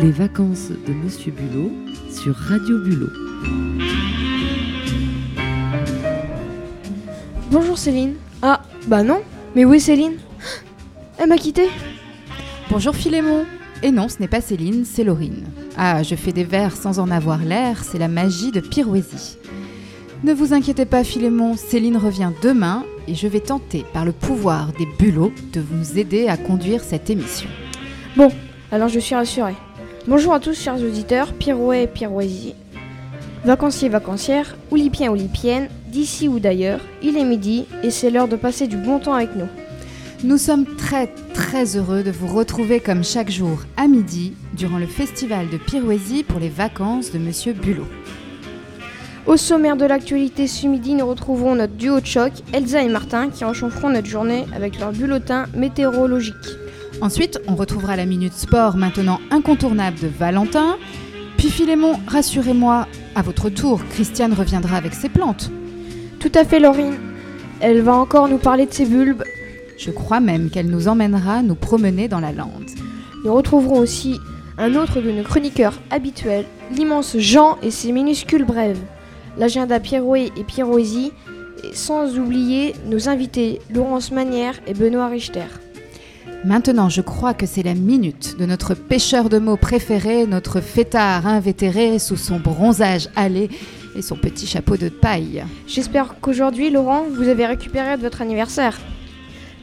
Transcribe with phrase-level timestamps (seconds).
[0.00, 1.72] Les vacances de Monsieur Bulot
[2.08, 3.10] sur Radio Bulot.
[7.50, 8.14] Bonjour Céline.
[8.40, 9.22] Ah, bah non.
[9.56, 10.14] Mais où est Céline?
[11.18, 11.68] Elle m'a quitté.
[12.70, 13.44] Bonjour Philémon.
[13.82, 15.46] Et non, ce n'est pas Céline, c'est Laurine.
[15.76, 19.36] Ah, je fais des vers sans en avoir l'air, c'est la magie de Pirouésie.
[20.22, 24.72] Ne vous inquiétez pas Philémon, Céline revient demain et je vais tenter, par le pouvoir
[24.78, 27.50] des bulots, de vous aider à conduire cette émission.
[28.16, 28.30] Bon,
[28.70, 29.56] alors je suis rassurée.
[30.08, 32.54] Bonjour à tous chers auditeurs, Pirouet et Pirouésie,
[33.44, 38.68] vacanciers, vacancières, oulipiens, oulipiennes, d'ici ou d'ailleurs, il est midi et c'est l'heure de passer
[38.68, 39.48] du bon temps avec nous.
[40.24, 44.86] Nous sommes très très heureux de vous retrouver comme chaque jour à midi durant le
[44.86, 47.86] festival de Pirouésie pour les vacances de Monsieur Bulot.
[49.26, 53.28] Au sommaire de l'actualité ce midi, nous retrouvons notre duo de choc, Elsa et Martin,
[53.28, 56.57] qui enchanteront notre journée avec leur bulletin météorologique.
[57.00, 60.76] Ensuite, on retrouvera la minute sport maintenant incontournable de Valentin.
[61.36, 65.50] Puis Philémon, rassurez-moi, à votre tour, Christiane reviendra avec ses plantes.
[66.18, 66.96] Tout à fait, Laurine.
[67.60, 69.22] Elle va encore nous parler de ses bulbes.
[69.78, 72.70] Je crois même qu'elle nous emmènera nous promener dans la lande.
[73.24, 74.18] Nous retrouverons aussi
[74.58, 78.80] un autre de nos chroniqueurs habituels, l'immense Jean et ses minuscules brèves,
[79.38, 81.12] l'agenda Pierroé et Pierroésie,
[81.62, 85.46] et sans oublier nos invités Laurence Manière et Benoît Richter.
[86.44, 91.26] Maintenant, je crois que c'est la minute de notre pêcheur de mots préféré, notre fêtard
[91.26, 93.50] invétéré sous son bronzage allé
[93.96, 95.44] et son petit chapeau de paille.
[95.66, 98.78] J'espère qu'aujourd'hui, Laurent, vous avez récupéré de votre anniversaire.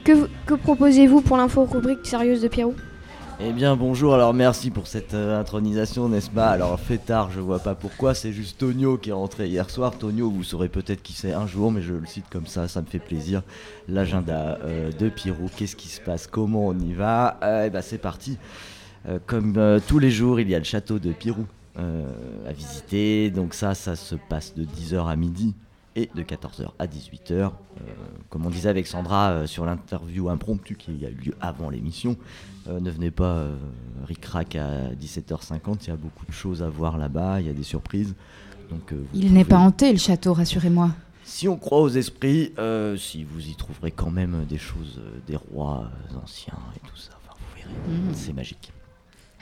[0.04, 2.76] Que, que proposez-vous pour l'info rubrique sérieuse de Pierrot?
[3.42, 6.48] Eh bien bonjour, alors merci pour cette euh, intronisation, n'est-ce pas?
[6.48, 9.98] Alors fêtard, je vois pas pourquoi, c'est juste Tonio qui est rentré hier soir.
[9.98, 12.82] Tonio, vous saurez peut-être qui c'est un jour, mais je le cite comme ça, ça
[12.82, 13.42] me fait plaisir.
[13.90, 16.28] L'agenda euh, de Pierrot, qu'est-ce qui se passe?
[16.28, 17.38] Comment on y va?
[17.44, 18.38] Eh ben c'est parti.
[19.10, 21.46] Euh, comme tous les jours, il y a le château de Pirou
[21.78, 23.32] à visiter.
[23.32, 25.56] Donc ça, ça se passe de 10h à midi
[25.96, 27.32] et de 14h à 18h.
[27.32, 27.52] Euh,
[28.30, 32.18] comme on disait avec Sandra euh, sur l'interview impromptue qui a eu lieu avant l'émission,
[32.68, 33.46] euh, ne venez pas
[34.06, 37.54] ric-rac à 17h50, il y a beaucoup de choses à voir là-bas, il y a
[37.54, 38.16] des surprises.
[38.70, 40.90] Donc, Il n'est pas hanté, le château, rassurez-moi.
[41.24, 42.52] Si on croit aux esprits,
[42.98, 45.90] si vous y trouverez quand même des choses, des rois
[46.24, 48.14] anciens et tout ça, enfin, vous verrez, Mhm.
[48.14, 48.72] c'est magique.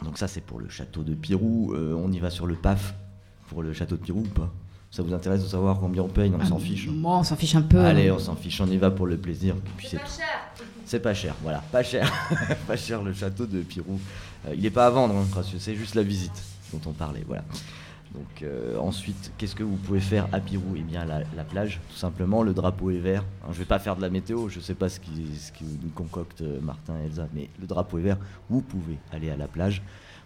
[0.03, 2.93] Donc ça c'est pour le château de Pirou, on y va sur le PAF
[3.47, 4.51] pour le château de Pirou ou pas?
[4.93, 6.31] Ça vous intéresse de savoir combien on paye?
[6.39, 6.87] On s'en Ah, fiche.
[6.87, 7.79] Moi, on s'en fiche un peu.
[7.79, 9.55] Allez, on s'en fiche, on y va pour le plaisir.
[9.81, 10.03] c'est tout.
[10.85, 12.11] C'est pas cher, voilà, pas cher.
[12.67, 13.99] pas cher le château de Pirou.
[14.47, 16.91] Euh, il est pas à vendre, hein, parce que c'est juste la visite dont on
[16.91, 17.43] parlait, voilà.
[18.13, 21.81] Donc euh, ensuite, qu'est-ce que vous pouvez faire à Pirou Eh bien la, la plage,
[21.89, 23.23] tout simplement, le drapeau est vert.
[23.43, 25.63] Hein, je vais pas faire de la météo, je sais pas ce qui, ce qui
[25.63, 28.17] nous concocte euh, Martin et Elsa, mais le drapeau est vert,
[28.47, 29.81] vous pouvez aller à la plage.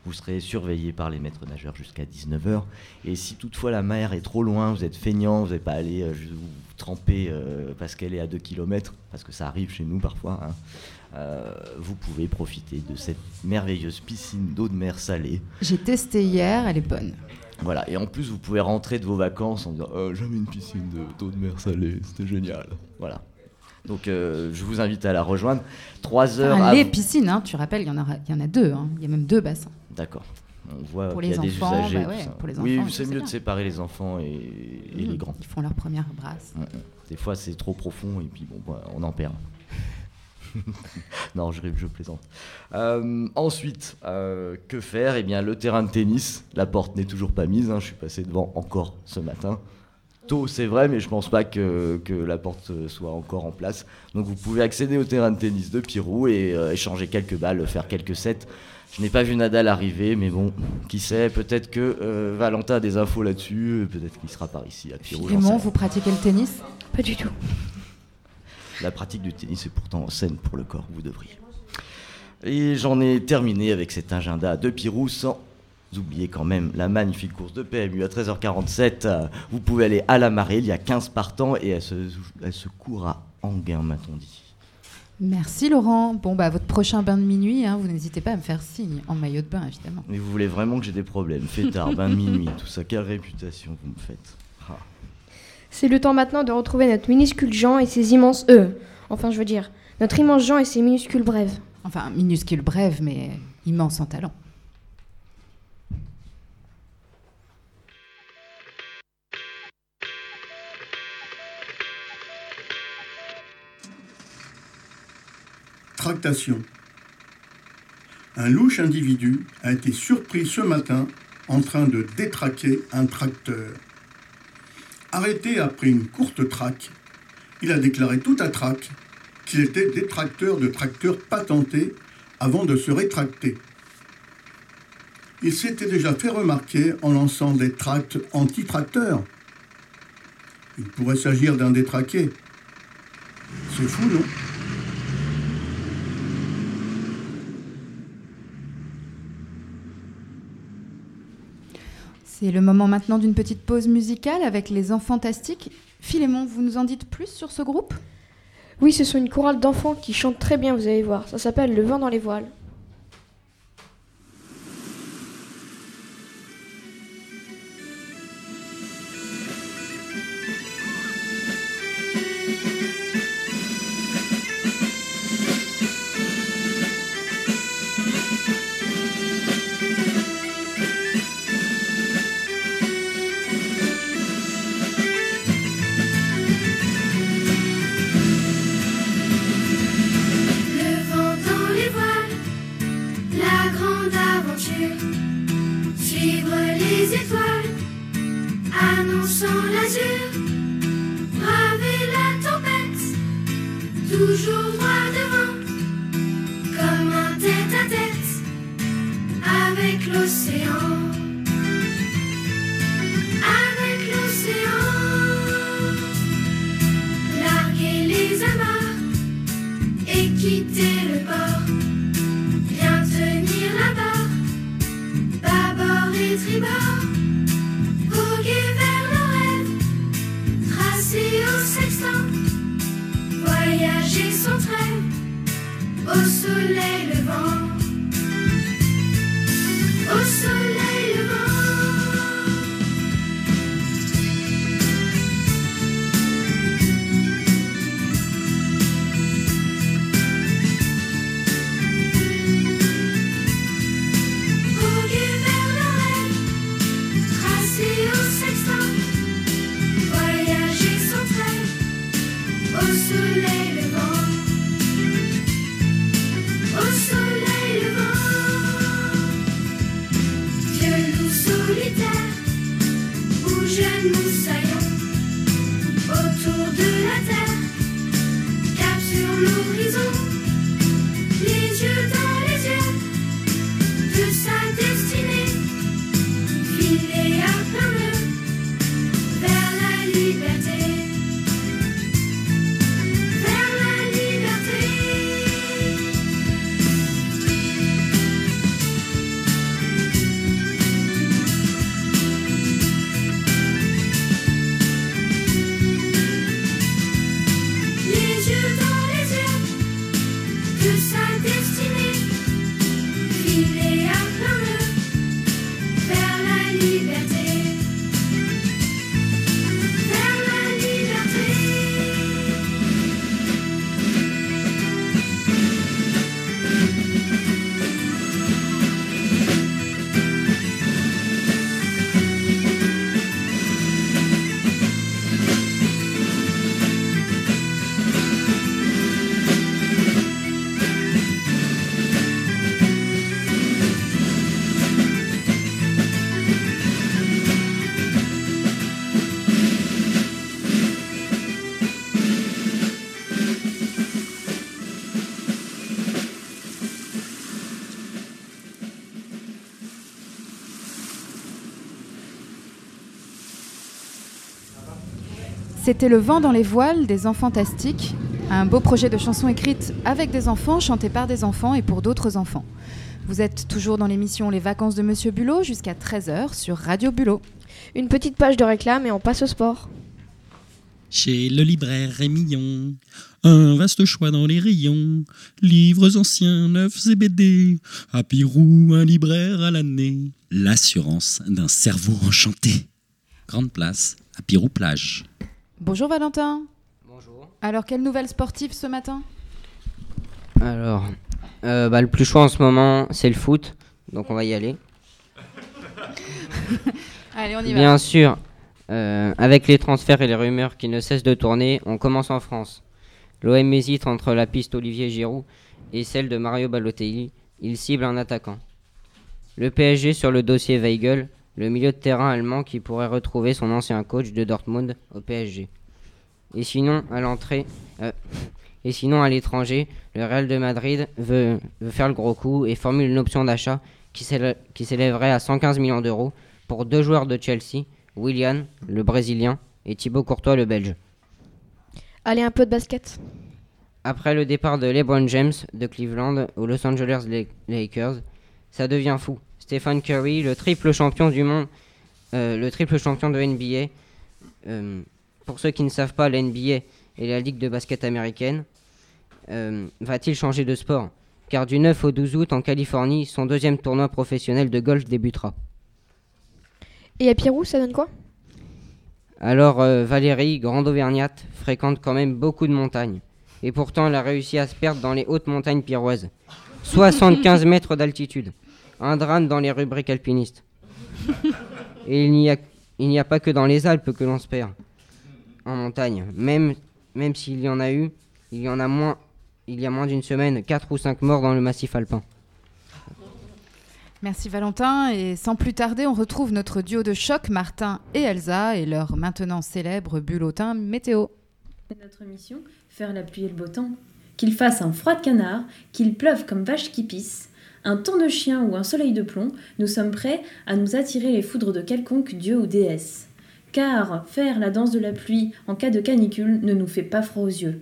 [0.06, 2.64] Vous serez surveillé par les maîtres nageurs jusqu'à 19h.
[3.06, 6.02] Et si toutefois la mer est trop loin, vous êtes feignant, vous n'allez pas aller
[6.04, 6.48] euh, vous
[6.78, 10.40] tremper euh, parce qu'elle est à 2 km, parce que ça arrive chez nous parfois,
[10.44, 10.54] hein,
[11.16, 15.42] euh, vous pouvez profiter de cette merveilleuse piscine d'eau de mer salée.
[15.62, 17.14] J'ai testé hier, elle est bonne.
[17.62, 20.46] Voilà, et en plus vous pouvez rentrer de vos vacances en disant oh, jamais une
[20.46, 22.68] piscine de- d'eau de, mer salée, c'était génial.
[23.00, 23.24] Voilà.
[23.88, 25.62] Donc euh, je vous invite à la rejoindre.
[26.02, 28.38] 3 heures Enfin, à- les piscines, hein, tu rappelles, il y, en aura- il y
[28.38, 28.72] en a deux.
[28.74, 28.88] hein.
[28.98, 29.72] Il y a même deux bassins.
[29.96, 30.24] D'accord.
[30.70, 32.00] On voit Pour qu'il y a les des enfants, usagers.
[32.04, 35.06] bah ouais, pour les oui, enfants, c'est c'est mieux de séparer les enfants et, et
[35.06, 35.34] Mmh, les grands.
[35.40, 36.52] Ils font leur première brasse.
[36.56, 36.66] Mm, mm.
[37.10, 39.34] Des fois, c'est trop profond et puis bon, bah, on en perd.
[41.36, 42.20] non, je, je plaisante.
[42.74, 45.16] Euh, ensuite, euh, que faire?
[45.16, 46.44] Eh bien, le terrain de tennis.
[46.56, 47.70] La porte n'est toujours pas mise.
[47.72, 49.60] hein, je suis passé devant encore ce matin.
[50.28, 53.86] Tôt, c'est vrai, mais je pense pas que, que la porte soit encore en place.
[54.14, 57.66] Donc, vous pouvez accéder au terrain de tennis de Pirou et euh, échanger quelques balles,
[57.66, 58.40] faire quelques sets.
[58.96, 60.54] Je n'ai pas vu Nadal arriver, mais bon,
[60.90, 64.66] qui sait, peut-être que euh, Valentin a des infos là-dessus, euh, peut-être qu'il sera par
[64.66, 65.26] ici à Pirou.
[65.26, 65.40] rien.
[65.40, 66.62] vous pratiquez le tennis?
[66.96, 67.30] Pas du tout.
[68.82, 71.38] La pratique du tennis est pourtant saine pour le corps, vous devriez.
[72.44, 75.40] Et j'en ai terminé avec cet agenda de Pirou sans
[75.96, 79.06] oublier quand même la magnifique course de PMU à 13h47.
[79.06, 81.96] Euh, Vous pouvez aller à la marée, il y a 15 partants et elle se,
[82.44, 84.42] elle se court à Anguin, m'a-t-on dit.
[85.20, 86.14] Merci Laurent.
[86.14, 89.02] Bon, bah, votre prochain bain de minuit, hein, vous n'hésitez pas à me faire signe,
[89.08, 90.04] en maillot de bain évidemment.
[90.08, 93.00] Mais vous voulez vraiment que j'ai des problèmes Fêtard, bain de minuit, tout ça, quelle
[93.00, 94.38] réputation vous me faites
[94.70, 94.78] Ah.
[95.72, 98.78] C'est le temps maintenant de retrouver notre minuscule Jean et ses immenses E.
[99.10, 101.58] Enfin, je veux dire, notre immense Jean et ses minuscules brèves.
[101.84, 103.32] Enfin, minuscule brève, mais
[103.66, 104.32] immense en talent.
[118.36, 121.08] Un louche individu a été surpris ce matin
[121.48, 123.74] en train de détraquer un tracteur.
[125.12, 126.92] Arrêté après une courte traque,
[127.62, 128.90] il a déclaré tout à traque
[129.46, 131.96] qu'il était détracteur de tracteurs patentés
[132.40, 133.58] avant de se rétracter.
[135.42, 139.24] Il s'était déjà fait remarquer en lançant des tracts anti-tracteurs.
[140.78, 142.30] Il pourrait s'agir d'un détraqué.
[143.76, 144.24] C'est fou, non?
[152.40, 155.72] C'est le moment maintenant d'une petite pause musicale avec les enfants fantastiques.
[156.02, 157.96] Philémon, vous nous en dites plus sur ce groupe?
[158.80, 161.28] Oui, ce sont une chorale d'enfants qui chantent très bien, vous allez voir.
[161.28, 162.46] Ça s'appelle Le vent dans les voiles.
[195.98, 197.72] suivre les étoiles,
[198.98, 200.30] annonçant l'azur,
[201.34, 203.04] braver la tempête,
[204.10, 204.77] toujours
[365.88, 368.14] C'était Le vent dans les voiles des enfants fantastiques,
[368.50, 372.02] un beau projet de chanson écrite avec des enfants, chanté par des enfants et pour
[372.02, 372.66] d'autres enfants.
[373.26, 377.42] Vous êtes toujours dans l'émission Les vacances de Monsieur Bulot jusqu'à 13h sur Radio Bulot.
[377.96, 379.88] Une petite page de réclame et on passe au sport.
[381.10, 382.94] Chez le libraire Rémillon,
[383.46, 385.24] un vaste choix dans les rayons,
[385.62, 387.80] livres anciens, neufs et BD,
[388.12, 392.90] à Pirou, un libraire à l'année, l'assurance d'un cerveau enchanté.
[393.48, 395.24] Grande place à Pirou Plage.
[395.80, 396.64] Bonjour Valentin.
[397.06, 397.48] Bonjour.
[397.62, 399.22] Alors, quelle nouvelle sportive ce matin?
[400.60, 401.06] Alors,
[401.64, 403.76] euh, bah, le plus chaud en ce moment, c'est le foot.
[404.12, 404.76] Donc on va y aller.
[407.36, 407.80] Allez, on y va.
[407.80, 408.40] Bien sûr,
[408.90, 412.40] euh, avec les transferts et les rumeurs qui ne cessent de tourner, on commence en
[412.40, 412.82] France.
[413.44, 415.44] L'OM hésite entre la piste Olivier Giroud
[415.94, 417.32] et celle de Mario Balotelli,
[417.62, 418.58] Il cible un attaquant.
[419.58, 423.72] Le PSG sur le dossier Weigel, le milieu de terrain allemand qui pourrait retrouver son
[423.72, 425.68] ancien coach de Dortmund au PSG.
[426.56, 427.66] Et sinon, à l'entrée,
[428.02, 428.12] euh,
[428.86, 432.76] et sinon à l'étranger, le Real de Madrid veut, veut faire le gros coup et
[432.76, 433.82] formule une option d'achat
[434.14, 436.32] qui s'élè- qui s'élèverait à 115 millions d'euros
[436.68, 437.84] pour deux joueurs de Chelsea,
[438.16, 440.96] Willian, le Brésilien, et Thibaut Courtois, le Belge.
[442.26, 443.20] Allez, un peu de basket.
[444.04, 448.22] Après le départ de LeBron James de Cleveland aux Los Angeles La- Lakers,
[448.72, 449.40] ça devient fou.
[449.68, 451.68] Stephen Curry, le triple champion du monde,
[452.34, 453.90] euh, le triple champion de NBA.
[454.68, 455.02] euh,
[455.46, 456.76] pour ceux qui ne savent pas, la NBA
[457.18, 458.64] est la ligue de basket américaine.
[459.50, 461.10] euh, Va-t-il changer de sport?
[461.50, 465.54] Car du 9 au 12 août en Californie, son deuxième tournoi professionnel de golf débutera.
[467.20, 468.08] Et à Pirou, ça donne quoi?
[469.42, 473.20] Alors Valérie, grande auvergnate, fréquente quand même beaucoup de montagnes.
[473.64, 476.30] Et pourtant, elle a réussi à se perdre dans les hautes montagnes piroises.
[476.84, 478.52] 75 mètres d'altitude.
[479.00, 480.64] Un drame dans les rubriques alpinistes.
[482.08, 482.58] Et il n'y a,
[483.00, 484.72] il n'y a pas que dans les Alpes que l'on se perd
[485.66, 486.26] en montagne.
[486.34, 486.74] Même,
[487.14, 488.12] même s'il y en a eu,
[488.52, 489.18] il y en a moins,
[489.68, 492.24] il y a moins d'une semaine, 4 ou 5 morts dans le massif alpin.
[494.24, 495.12] Merci Valentin.
[495.12, 499.16] Et sans plus tarder, on retrouve notre duo de choc, Martin et Elsa, et leur
[499.16, 501.28] maintenant célèbre bulletin météo.
[501.90, 502.58] C'est notre mission,
[502.90, 503.92] faire la pluie et le beau temps.
[504.38, 507.50] Qu'il fasse un froid de canard, qu'il pleuve comme vache qui pisse,
[507.84, 511.32] un temps de chien ou un soleil de plomb, nous sommes prêts à nous attirer
[511.32, 513.28] les foudres de quelconque dieu ou déesse.
[513.72, 517.22] Car faire la danse de la pluie en cas de canicule ne nous fait pas
[517.22, 517.82] froid aux yeux.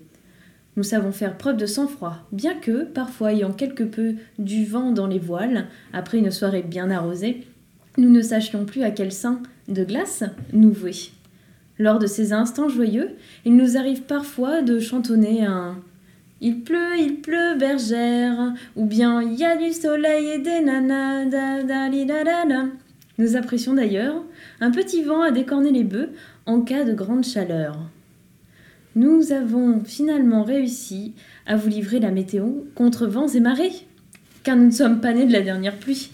[0.77, 5.07] Nous savons faire preuve de sang-froid, bien que, parfois ayant quelque peu du vent dans
[5.07, 7.47] les voiles, après une soirée bien arrosée,
[7.97, 11.11] nous ne sachions plus à quel sein de glace nous vouer.
[11.77, 15.77] Lors de ces instants joyeux, il nous arrive parfois de chantonner un
[16.41, 21.25] Il pleut, il pleut, bergère, ou bien Il y a du soleil et des nanas,
[21.25, 22.65] da, da, li, da, da, da.
[23.17, 24.21] Nous apprécions d'ailleurs
[24.59, 26.09] un petit vent à décorner les bœufs
[26.45, 27.79] en cas de grande chaleur.
[28.95, 31.13] Nous avons finalement réussi
[31.45, 33.73] à vous livrer la météo contre vents et marées,
[34.43, 36.11] car nous ne sommes pas nés de la dernière pluie.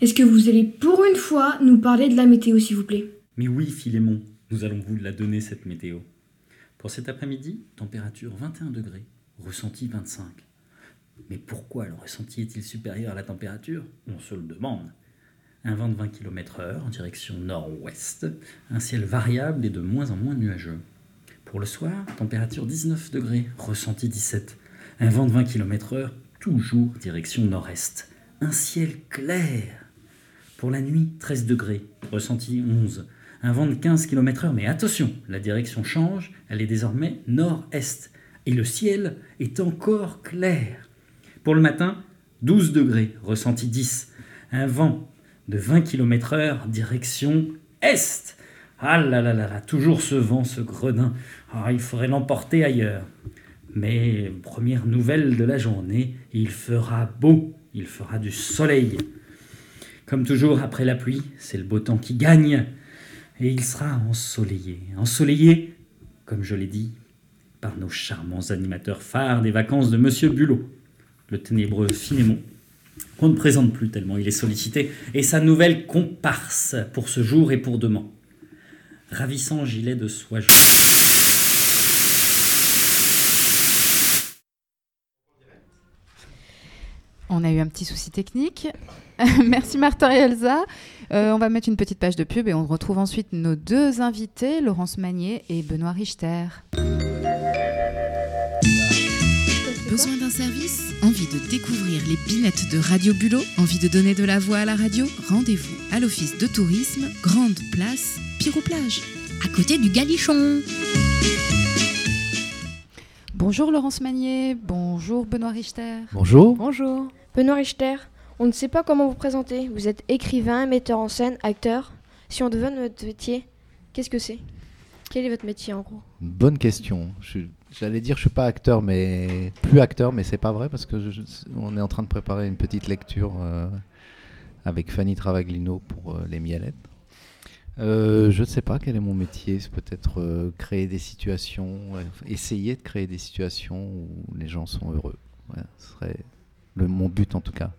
[0.00, 3.10] Est-ce que vous allez pour une fois nous parler de la météo, s'il vous plaît?
[3.36, 4.20] Mais oui, Philémon,
[4.50, 5.98] nous allons vous la donner cette météo.
[6.82, 9.06] Pour cet après-midi, température 21 degrés,
[9.38, 10.24] ressenti 25.
[11.30, 13.84] Mais pourquoi le ressenti est-il supérieur à la température?
[14.08, 14.90] On se le demande.
[15.62, 18.26] Un vent de 20 km/h en direction nord-ouest,
[18.68, 20.80] un ciel variable et de moins en moins nuageux.
[21.44, 24.58] Pour le soir, température 19 degrés, ressenti 17.
[24.98, 26.10] Un vent de 20 km/h,
[26.40, 28.10] toujours direction nord-est.
[28.40, 29.84] Un ciel clair.
[30.56, 33.06] Pour la nuit, 13 degrés, ressenti 11.
[33.44, 38.12] Un vent de 15 km/h, mais attention, la direction change, elle est désormais nord-est.
[38.46, 40.88] Et le ciel est encore clair.
[41.42, 41.96] Pour le matin,
[42.42, 44.12] 12 degrés, ressenti 10.
[44.52, 45.08] Un vent
[45.48, 47.48] de 20 km/h, direction
[47.82, 48.36] est.
[48.78, 51.12] Ah là là là là, toujours ce vent, ce gredin.
[51.52, 53.06] Ah, il faudrait l'emporter ailleurs.
[53.74, 58.98] Mais première nouvelle de la journée, il fera beau, il fera du soleil.
[60.06, 62.66] Comme toujours, après la pluie, c'est le beau temps qui gagne.
[63.42, 64.78] Et il sera ensoleillé.
[64.96, 65.74] Ensoleillé,
[66.26, 66.92] comme je l'ai dit,
[67.60, 70.70] par nos charmants animateurs phares des vacances de Monsieur Bulot,
[71.28, 72.38] le ténébreux Philémon,
[73.16, 77.50] qu'on ne présente plus tellement il est sollicité, et sa nouvelle comparse pour ce jour
[77.50, 78.06] et pour demain.
[79.10, 81.51] Ravissant gilet de soie jaune.
[87.34, 88.68] On a eu un petit souci technique.
[89.46, 90.64] Merci Martin et Elsa.
[91.12, 94.02] Euh, on va mettre une petite page de pub et on retrouve ensuite nos deux
[94.02, 96.44] invités, Laurence Magnier et Benoît Richter.
[99.90, 100.92] Besoin d'un service?
[101.02, 104.64] Envie de découvrir les binettes de Radio Bulot Envie de donner de la voix à
[104.66, 105.06] la radio?
[105.30, 109.00] Rendez-vous à l'office de tourisme, Grande Place, Pyroplage,
[109.42, 110.60] à côté du Galichon.
[113.34, 115.96] Bonjour Laurence Magnier, bonjour Benoît Richter.
[116.12, 116.56] Bonjour.
[116.56, 117.08] Bonjour.
[117.34, 117.96] Benoît Richter,
[118.38, 119.68] on ne sait pas comment vous présenter.
[119.68, 121.94] Vous êtes écrivain, metteur en scène, acteur.
[122.28, 123.46] Si on devait votre métier,
[123.94, 124.38] qu'est-ce que c'est?
[125.10, 126.02] Quel est votre métier en gros?
[126.20, 127.14] Bonne question.
[127.70, 130.96] J'allais dire je suis pas acteur, mais plus acteur, mais c'est pas vrai parce que
[131.56, 133.66] on est en train de préparer une petite lecture euh,
[134.66, 136.74] avec Fanny Travaglino pour euh, les Mielettes.
[137.78, 139.58] Euh, je ne sais pas quel est mon métier.
[139.58, 141.92] C'est peut-être créer des situations,
[142.26, 145.16] essayer de créer des situations où les gens sont heureux.
[145.78, 146.16] Ce serait
[146.74, 147.70] le, mon but en tout cas.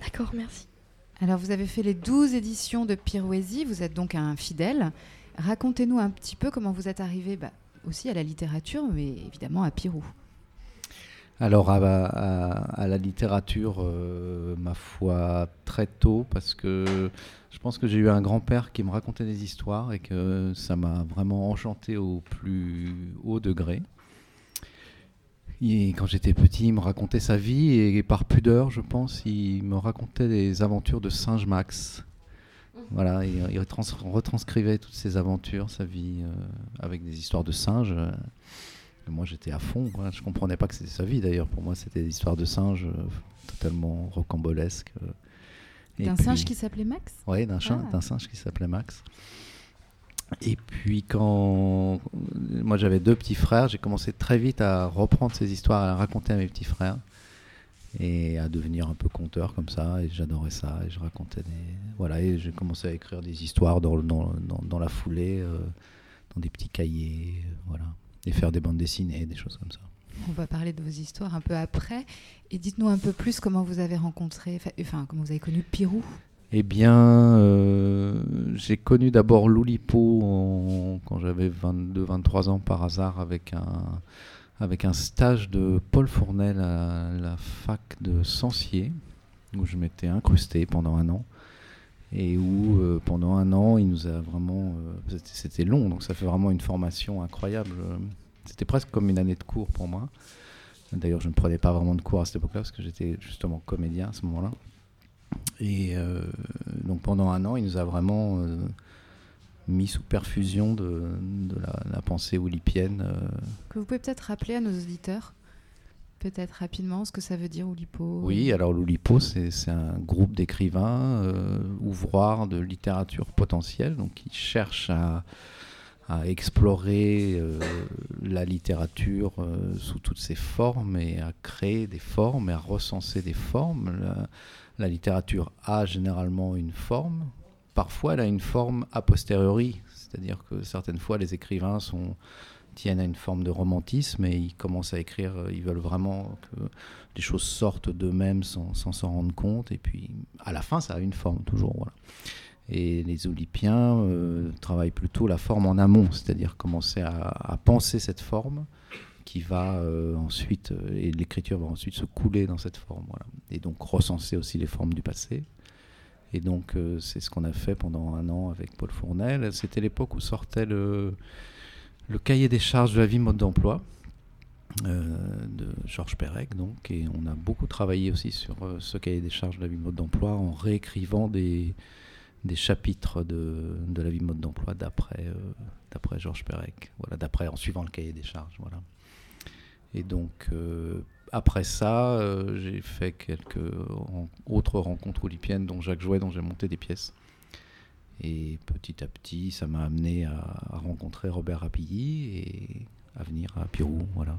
[0.00, 0.66] D'accord, merci.
[1.20, 4.92] Alors vous avez fait les 12 éditions de Pirouésie, vous êtes donc un fidèle.
[5.36, 7.50] Racontez-nous un petit peu comment vous êtes arrivé bah,
[7.86, 10.04] aussi à la littérature, mais évidemment à Pirou.
[11.42, 17.10] Alors à, à- à la littérature, euh, ma foi, très tôt, parce que
[17.50, 20.76] je pense que j'ai eu un grand-père qui me racontait des histoires et que ça
[20.76, 23.82] m'a vraiment enchanté au plus haut degré.
[25.62, 29.62] Et quand j'étais petit, il me racontait sa vie et par pudeur, je pense, il
[29.62, 32.04] me racontait des aventures de Singe Max.
[32.90, 36.32] Voilà, il, il retrans- retranscrivait toutes ses aventures, sa vie, euh,
[36.78, 37.92] avec des histoires de singes.
[37.96, 38.10] euh.
[39.06, 39.84] Et moi, j'étais à fond.
[39.94, 40.10] Voilà.
[40.10, 41.46] Je comprenais pas que c'était sa vie, d'ailleurs.
[41.46, 43.02] Pour moi, c'était des histoires de singes euh,
[43.46, 44.92] totalement rocambolesques.
[45.02, 45.06] euh.
[45.98, 47.12] Et D'un singe qui s'appelait Max?
[47.26, 47.88] Oui, d'un Ah.
[47.92, 49.04] d'un singe qui s'appelait Max.
[50.42, 52.00] Et puis quand
[52.62, 55.98] moi j'avais deux petits frères, j'ai commencé très vite à reprendre ces histoires, à les
[55.98, 56.98] raconter à mes petits frères
[57.98, 60.02] et à devenir un peu conteur comme ça.
[60.02, 60.80] Et j'adorais ça.
[60.86, 61.50] Et je racontais des
[61.98, 65.58] voilà et j'ai commencé à écrire des histoires dans dans, dans, dans la foulée, euh,
[66.34, 67.84] dans des petits cahiers, euh, voilà,
[68.26, 69.80] et faire des bandes dessinées, des choses comme ça.
[70.28, 72.04] On va parler de vos histoires un peu après.
[72.50, 76.04] Et dites-nous un peu plus comment vous avez rencontré, enfin comment vous avez connu Pirou.
[76.52, 76.94] Eh bien,
[77.36, 78.20] euh,
[78.56, 84.00] j'ai connu d'abord Loulipo quand j'avais 22-23 ans par hasard avec un,
[84.58, 88.90] avec un stage de Paul Fournel à la fac de Sancier,
[89.56, 91.24] où je m'étais incrusté pendant un an.
[92.12, 94.74] Et où euh, pendant un an, il nous a vraiment.
[95.12, 97.70] euh, c'était- long, donc ça fait vraiment une formation incroyable.
[98.44, 100.08] C'était presque comme une année de cours pour moi.
[100.92, 103.62] D'ailleurs, je ne prenais pas vraiment de cours à cette époque-là, parce que j'étais justement
[103.64, 104.50] comédien à ce moment-là.
[105.60, 106.22] Et euh,
[106.84, 108.56] donc pendant un an, il nous a vraiment euh,
[109.68, 113.02] mis sous perfusion de, de la, la pensée oulipienne.
[113.06, 113.28] euh.
[113.68, 115.34] Que vous pouvez peut-être rappeler à nos auditeurs,
[116.18, 118.20] peut-être rapidement, ce que ça veut dire Oulipo.
[118.22, 121.22] Oui, alors l'Oulipo, c'est un groupe d'écrivains,
[121.80, 125.24] ouvroirs de littérature potentielle, donc qui cherchent à,
[126.08, 127.40] à explorer
[128.22, 129.32] la littérature
[129.78, 133.96] sous toutes ses formes et à créer des formes et à recenser des formes.
[134.00, 134.28] La,
[134.80, 137.30] la littérature a généralement une forme.
[137.74, 142.16] Parfois, elle a une forme a posteriori, c'est-à-dire que certaines fois, les écrivains sont,
[142.74, 146.36] tiennent à une forme de romantisme et ils commencent à écrire, euh, ils veulent vraiment
[146.50, 146.62] que
[147.16, 149.70] les choses sortent d'eux-mêmes sans s'en rendre compte.
[149.72, 151.74] Et puis, à la fin, ça a une forme, toujours.
[151.76, 151.92] Voilà.
[152.68, 158.20] Et les Olympiens euh, travaillent plutôt la forme en amont, c'est-à-dire commencer à penser cette
[158.20, 158.66] forme
[159.24, 163.04] qui va euh, ensuite, euh, et l'écriture va ensuite se couler dans cette forme.
[163.08, 163.26] Voilà.
[163.50, 165.44] Et donc recenser aussi les formes du passé.
[166.32, 169.52] Et donc euh, c'est ce qu'on a fait pendant un an avec Paul Fournel.
[169.52, 171.14] C'était l'époque où sortait le,
[172.24, 173.82] cahier des charges de la vie mode d'emploi
[174.84, 176.54] de Georges Perec.
[176.54, 179.76] Donc, et on a beaucoup travaillé aussi sur ce cahier des charges de la vie
[179.76, 181.74] mode d'emploi en réécrivant des,
[182.54, 185.26] chapitres de, la vie mode d'emploi d'après
[185.90, 186.92] d'après Georges Perec.
[186.98, 188.54] Voilà, d'après en suivant le cahier des charges.
[188.60, 188.80] Voilà.
[189.94, 191.00] Et donc euh,
[191.32, 193.72] après ça, euh, j'ai fait quelques
[194.46, 197.14] autres rencontres olympiennes, dont Jacques Jouet, dont j'ai monté des pièces.
[198.22, 202.86] Et petit à petit, ça m'a amené à, à rencontrer Robert Rapilly et
[203.18, 204.06] à venir à Pirou.
[204.14, 204.36] Voilà.